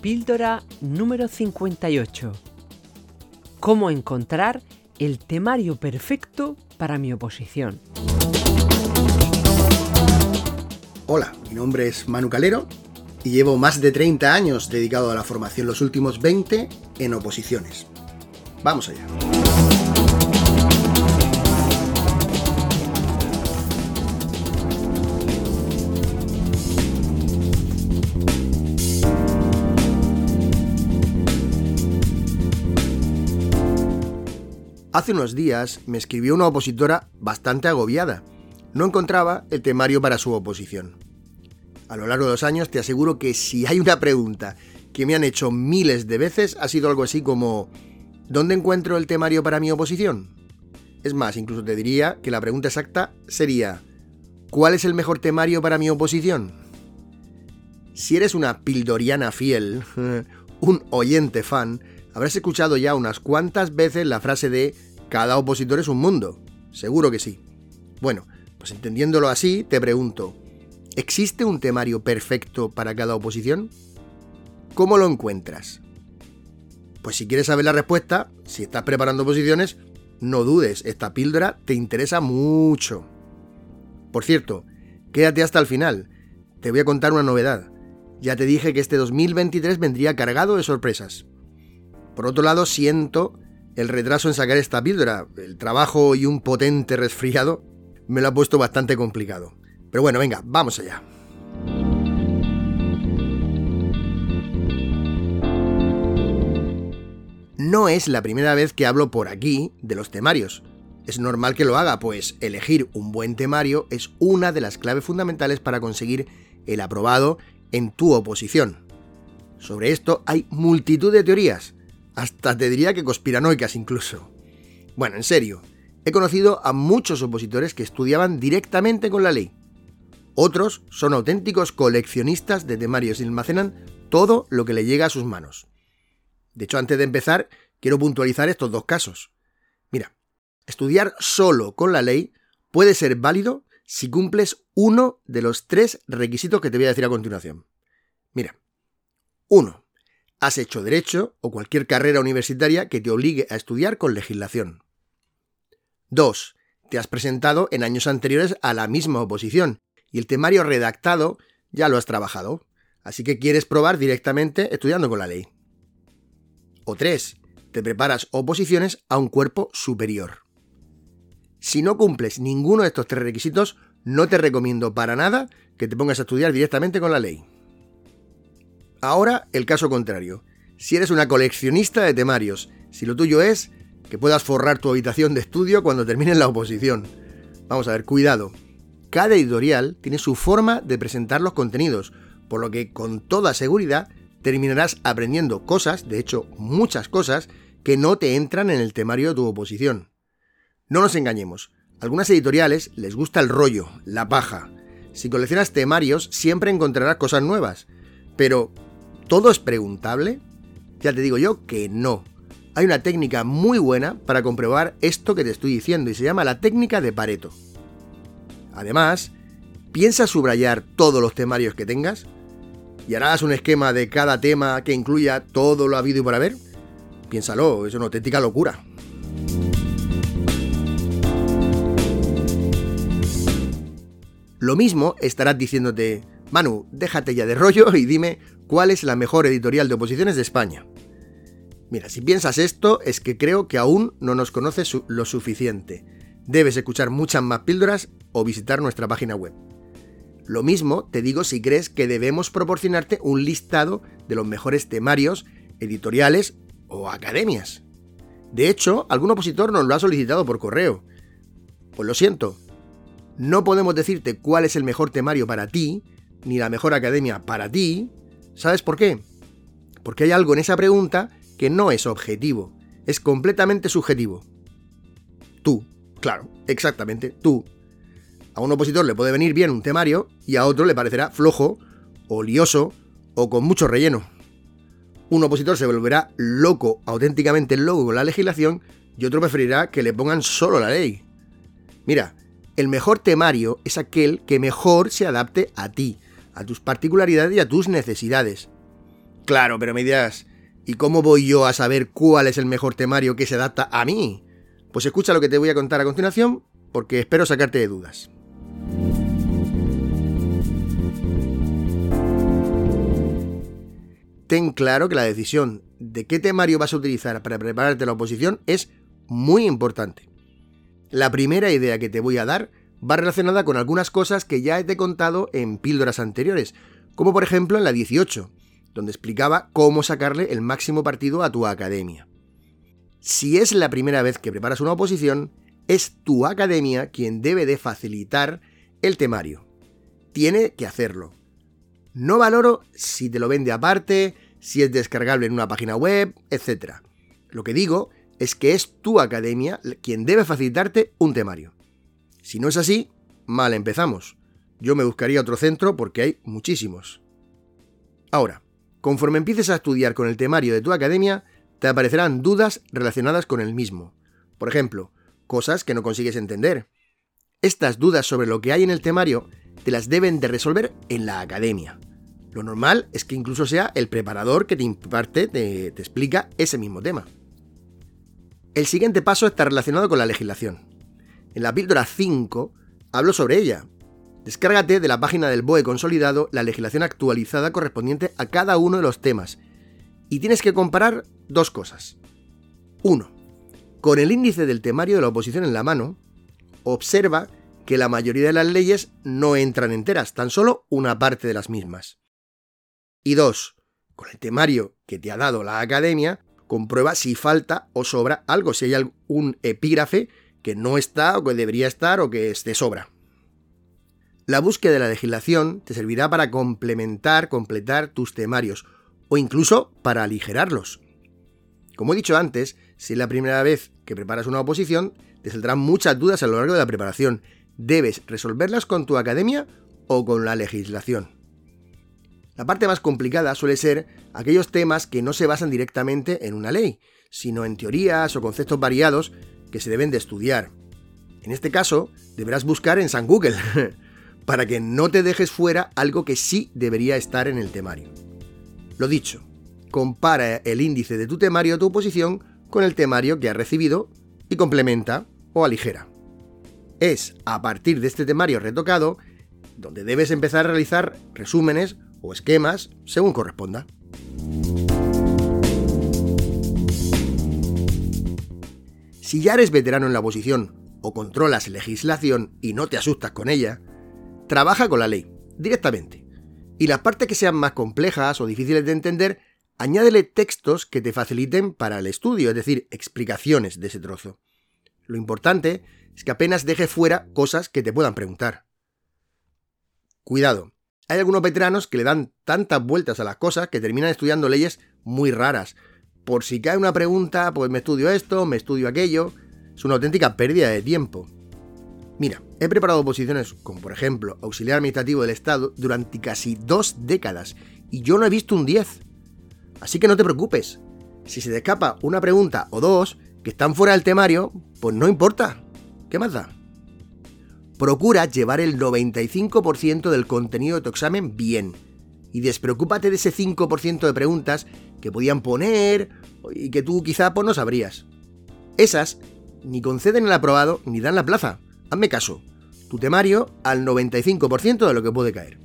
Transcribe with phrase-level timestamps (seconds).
[0.00, 2.32] Píldora número 58.
[3.60, 4.62] ¿Cómo encontrar
[4.98, 7.78] el temario perfecto para mi oposición?
[11.06, 12.66] Hola, mi nombre es Manu Calero
[13.24, 17.86] y llevo más de 30 años dedicado a la formación, los últimos 20 en oposiciones.
[18.62, 19.06] Vamos allá.
[34.92, 38.24] Hace unos días me escribió una opositora bastante agobiada.
[38.74, 40.96] No encontraba el temario para su oposición.
[41.88, 44.56] A lo largo de los años te aseguro que si hay una pregunta
[44.92, 47.68] que me han hecho miles de veces ha sido algo así como
[48.28, 50.28] ¿dónde encuentro el temario para mi oposición?
[51.04, 53.82] Es más, incluso te diría que la pregunta exacta sería
[54.50, 56.50] ¿cuál es el mejor temario para mi oposición?
[57.94, 59.84] Si eres una pildoriana fiel,
[60.60, 61.80] un oyente fan,
[62.12, 64.74] Habrás escuchado ya unas cuantas veces la frase de
[65.08, 66.38] cada opositor es un mundo.
[66.72, 67.40] Seguro que sí.
[68.00, 68.26] Bueno,
[68.58, 70.34] pues entendiéndolo así, te pregunto,
[70.96, 73.70] ¿existe un temario perfecto para cada oposición?
[74.74, 75.80] ¿Cómo lo encuentras?
[77.02, 79.76] Pues si quieres saber la respuesta, si estás preparando oposiciones,
[80.20, 83.06] no dudes, esta píldora te interesa mucho.
[84.12, 84.64] Por cierto,
[85.12, 86.10] quédate hasta el final.
[86.60, 87.70] Te voy a contar una novedad.
[88.20, 91.24] Ya te dije que este 2023 vendría cargado de sorpresas.
[92.20, 93.32] Por otro lado, siento
[93.76, 95.26] el retraso en sacar esta píldora.
[95.38, 97.64] El trabajo y un potente resfriado
[98.08, 99.54] me lo ha puesto bastante complicado.
[99.90, 101.02] Pero bueno, venga, vamos allá.
[107.56, 110.62] No es la primera vez que hablo por aquí de los temarios.
[111.06, 115.04] Es normal que lo haga, pues elegir un buen temario es una de las claves
[115.04, 116.26] fundamentales para conseguir
[116.66, 117.38] el aprobado
[117.72, 118.84] en tu oposición.
[119.56, 121.72] Sobre esto hay multitud de teorías,
[122.14, 124.30] hasta te diría que conspiranoicas incluso.
[124.96, 125.62] Bueno, en serio,
[126.04, 129.52] he conocido a muchos opositores que estudiaban directamente con la ley.
[130.34, 133.74] Otros son auténticos coleccionistas de temarios y almacenan
[134.08, 135.66] todo lo que le llega a sus manos.
[136.54, 137.48] De hecho, antes de empezar,
[137.80, 139.30] quiero puntualizar estos dos casos.
[139.90, 140.14] Mira,
[140.66, 142.32] estudiar solo con la ley
[142.70, 147.04] puede ser válido si cumples uno de los tres requisitos que te voy a decir
[147.04, 147.66] a continuación.
[148.32, 148.56] Mira,
[149.48, 149.84] uno,
[150.40, 154.82] has hecho derecho o cualquier carrera universitaria que te obligue a estudiar con legislación.
[156.08, 156.56] 2.
[156.90, 159.80] Te has presentado en años anteriores a la misma oposición
[160.10, 161.38] y el temario redactado
[161.70, 162.66] ya lo has trabajado,
[163.02, 165.46] así que quieres probar directamente estudiando con la ley.
[166.84, 167.36] O 3.
[167.70, 170.38] Te preparas oposiciones a un cuerpo superior.
[171.60, 175.96] Si no cumples ninguno de estos tres requisitos, no te recomiendo para nada que te
[175.96, 177.44] pongas a estudiar directamente con la ley.
[179.00, 180.44] Ahora el caso contrario.
[180.76, 183.70] Si eres una coleccionista de temarios, si lo tuyo es
[184.10, 187.06] que puedas forrar tu habitación de estudio cuando termines la oposición.
[187.68, 188.52] Vamos a ver, cuidado.
[189.10, 192.12] Cada editorial tiene su forma de presentar los contenidos,
[192.48, 194.08] por lo que con toda seguridad
[194.42, 197.48] terminarás aprendiendo cosas, de hecho muchas cosas,
[197.84, 200.10] que no te entran en el temario de tu oposición.
[200.88, 204.68] No nos engañemos, a algunas editoriales les gusta el rollo, la paja.
[205.12, 207.86] Si coleccionas temarios siempre encontrarás cosas nuevas,
[208.36, 208.72] pero
[209.30, 210.40] ¿Todo es preguntable?
[211.00, 212.24] Ya te digo yo que no.
[212.74, 216.42] Hay una técnica muy buena para comprobar esto que te estoy diciendo y se llama
[216.42, 217.52] la técnica de Pareto.
[218.74, 219.30] Además,
[219.92, 222.26] piensa subrayar todos los temarios que tengas
[223.06, 226.56] y harás un esquema de cada tema que incluya todo lo habido y por haber.
[227.28, 228.82] Piénsalo, es una auténtica locura.
[234.58, 238.40] Lo mismo estarás diciéndote, Manu, déjate ya de rollo y dime
[238.70, 240.86] cuál es la mejor editorial de oposiciones de España.
[241.90, 246.04] Mira, si piensas esto es que creo que aún no nos conoces lo suficiente.
[246.46, 249.52] Debes escuchar muchas más píldoras o visitar nuestra página web.
[250.46, 255.46] Lo mismo te digo si crees que debemos proporcionarte un listado de los mejores temarios,
[255.80, 256.54] editoriales
[256.86, 257.82] o academias.
[258.52, 261.02] De hecho, algún opositor nos lo ha solicitado por correo.
[261.96, 262.56] Pues lo siento,
[263.36, 266.04] No podemos decirte cuál es el mejor temario para ti,
[266.44, 268.12] ni la mejor academia para ti.
[268.54, 269.20] ¿Sabes por qué?
[270.02, 272.72] Porque hay algo en esa pregunta que no es objetivo,
[273.06, 274.44] es completamente subjetivo.
[275.62, 275.84] Tú,
[276.20, 277.64] claro, exactamente, tú.
[278.54, 281.78] A un opositor le puede venir bien un temario y a otro le parecerá flojo,
[282.28, 282.92] o lioso,
[283.34, 284.22] o con mucho relleno.
[285.28, 288.82] Un opositor se volverá loco, auténticamente loco con la legislación,
[289.16, 291.22] y otro preferirá que le pongan solo la ley.
[292.06, 292.34] Mira,
[292.76, 296.18] el mejor temario es aquel que mejor se adapte a ti,
[296.54, 298.68] a tus particularidades y a tus necesidades.
[299.46, 300.46] Claro, pero me dirás,
[300.86, 304.04] ¿y cómo voy yo a saber cuál es el mejor temario que se adapta a
[304.04, 304.44] mí?
[304.92, 308.30] Pues escucha lo que te voy a contar a continuación, porque espero sacarte de dudas.
[314.46, 318.60] Ten claro que la decisión de qué temario vas a utilizar para prepararte la oposición
[318.66, 318.90] es
[319.28, 320.28] muy importante.
[321.10, 324.78] La primera idea que te voy a dar va relacionada con algunas cosas que ya
[324.78, 326.74] he contado en píldoras anteriores,
[327.14, 328.50] como por ejemplo en la 18,
[328.94, 332.28] donde explicaba cómo sacarle el máximo partido a tu academia.
[333.20, 335.52] Si es la primera vez que preparas una oposición,
[335.88, 338.60] es tu academia quien debe de facilitar
[339.02, 339.66] el temario.
[340.32, 341.34] Tiene que hacerlo.
[342.12, 346.94] No valoro si te lo vende aparte, si es descargable en una página web, etc.
[347.50, 351.74] Lo que digo es que es tu academia quien debe facilitarte un temario.
[352.42, 353.10] Si no es así,
[353.46, 354.36] mal empezamos.
[354.80, 357.20] Yo me buscaría otro centro porque hay muchísimos.
[358.30, 358.62] Ahora,
[359.00, 361.44] conforme empieces a estudiar con el temario de tu academia,
[361.78, 364.14] te aparecerán dudas relacionadas con el mismo.
[364.58, 365.12] Por ejemplo,
[365.46, 366.88] cosas que no consigues entender.
[367.62, 369.48] Estas dudas sobre lo que hay en el temario
[369.84, 371.98] te las deben de resolver en la academia.
[372.52, 376.78] Lo normal es que incluso sea el preparador que te imparte, te, te explica ese
[376.78, 377.26] mismo tema.
[378.74, 380.89] El siguiente paso está relacionado con la legislación.
[381.54, 382.72] En la píldora 5
[383.12, 383.86] hablo sobre ella.
[384.44, 389.02] Descárgate de la página del BOE consolidado la legislación actualizada correspondiente a cada uno de
[389.02, 389.58] los temas.
[390.28, 392.18] Y tienes que comparar dos cosas.
[393.02, 393.30] 1.
[394.00, 396.18] Con el índice del temario de la oposición en la mano,
[396.84, 397.48] observa
[397.84, 401.68] que la mayoría de las leyes no entran enteras, tan solo una parte de las
[401.68, 402.20] mismas.
[403.24, 403.74] Y 2.
[404.14, 408.72] Con el temario que te ha dado la academia, comprueba si falta o sobra algo,
[408.72, 410.28] si hay algún epígrafe
[410.62, 413.08] que no está o que debería estar o que esté sobra.
[414.46, 418.84] La búsqueda de la legislación te servirá para complementar, completar tus temarios
[419.28, 421.00] o incluso para aligerarlos.
[421.96, 425.78] Como he dicho antes, si es la primera vez que preparas una oposición, te saldrán
[425.78, 427.42] muchas dudas a lo largo de la preparación.
[427.76, 429.66] Debes resolverlas con tu academia
[430.06, 431.30] o con la legislación.
[432.56, 436.72] La parte más complicada suele ser aquellos temas que no se basan directamente en una
[436.72, 436.98] ley,
[437.30, 439.32] sino en teorías o conceptos variados
[439.70, 440.70] que se deben de estudiar.
[441.42, 443.56] En este caso, deberás buscar en San Google,
[444.44, 448.08] para que no te dejes fuera algo que sí debería estar en el temario.
[448.98, 449.42] Lo dicho,
[449.90, 454.10] compara el índice de tu temario o tu oposición con el temario que has recibido
[454.48, 456.08] y complementa o aligera.
[457.00, 459.18] Es a partir de este temario retocado
[459.76, 463.86] donde debes empezar a realizar resúmenes o esquemas según corresponda.
[469.30, 473.48] Si ya eres veterano en la oposición o controlas legislación y no te asustas con
[473.48, 473.80] ella,
[474.48, 476.26] trabaja con la ley, directamente.
[476.80, 479.38] Y las partes que sean más complejas o difíciles de entender,
[479.78, 484.40] añádele textos que te faciliten para el estudio, es decir, explicaciones de ese trozo.
[485.06, 485.84] Lo importante
[486.16, 488.64] es que apenas dejes fuera cosas que te puedan preguntar.
[490.24, 490.72] Cuidado,
[491.06, 494.80] hay algunos veteranos que le dan tantas vueltas a las cosas que terminan estudiando leyes
[495.04, 495.76] muy raras,
[496.30, 499.32] por si cae una pregunta, pues me estudio esto, me estudio aquello.
[499.74, 501.26] Es una auténtica pérdida de tiempo.
[502.20, 507.56] Mira, he preparado oposiciones como por ejemplo auxiliar administrativo del Estado durante casi dos décadas
[507.90, 509.00] y yo no he visto un 10.
[509.80, 510.78] Así que no te preocupes.
[511.24, 515.08] Si se te escapa una pregunta o dos que están fuera del temario, pues no
[515.08, 515.64] importa.
[516.10, 516.48] ¿Qué más da?
[517.76, 521.74] Procura llevar el 95% del contenido de tu examen bien
[522.32, 524.66] y despreocúpate de ese 5% de preguntas
[525.00, 526.10] que podían poner
[526.54, 528.06] y que tú quizá pues, no sabrías.
[528.76, 529.18] Esas
[529.64, 531.58] ni conceden el aprobado ni dan la plaza.
[531.90, 532.42] Hazme caso.
[532.88, 535.58] Tu temario al 95% de lo que puede caer.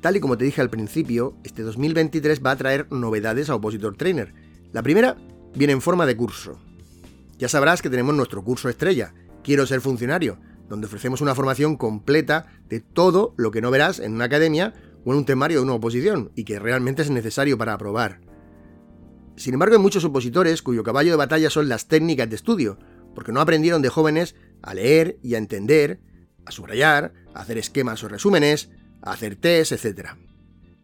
[0.00, 3.96] Tal y como te dije al principio, este 2023 va a traer novedades a Opositor
[3.96, 4.34] Trainer.
[4.72, 5.16] La primera
[5.54, 6.58] viene en forma de curso.
[7.38, 12.46] Ya sabrás que tenemos nuestro curso estrella, Quiero ser funcionario, donde ofrecemos una formación completa
[12.68, 15.74] de todo lo que no verás en una academia o en un temario de una
[15.74, 18.20] oposición y que realmente es necesario para aprobar.
[19.36, 22.78] Sin embargo, hay muchos opositores cuyo caballo de batalla son las técnicas de estudio,
[23.14, 26.00] porque no aprendieron de jóvenes a leer y a entender,
[26.46, 28.70] a subrayar, a hacer esquemas o resúmenes,
[29.02, 30.10] a hacer test, etc.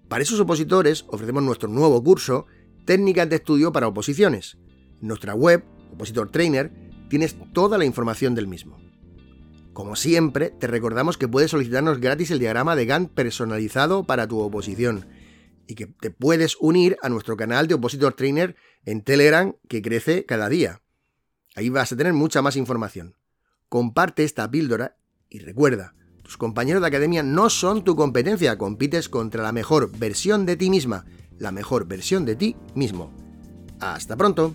[0.09, 2.47] Para esos opositores ofrecemos nuestro nuevo curso,
[2.85, 4.59] Técnicas de Estudio para Oposiciones.
[5.01, 6.73] En nuestra web, Opositor Trainer,
[7.09, 8.90] tienes toda la información del mismo.
[9.73, 14.41] Como siempre, te recordamos que puedes solicitarnos gratis el diagrama de Gantt personalizado para tu
[14.41, 15.07] oposición
[15.67, 20.27] y que te puedes unir a nuestro canal de Opositor Trainer en Telegram que crece
[20.27, 20.83] cada día.
[21.55, 23.17] Ahí vas a tener mucha más información.
[23.69, 24.97] Comparte esta píldora
[25.29, 30.45] y recuerda, tus compañeros de academia no son tu competencia, compites contra la mejor versión
[30.45, 31.05] de ti misma,
[31.39, 33.13] la mejor versión de ti mismo.
[33.79, 34.55] Hasta pronto.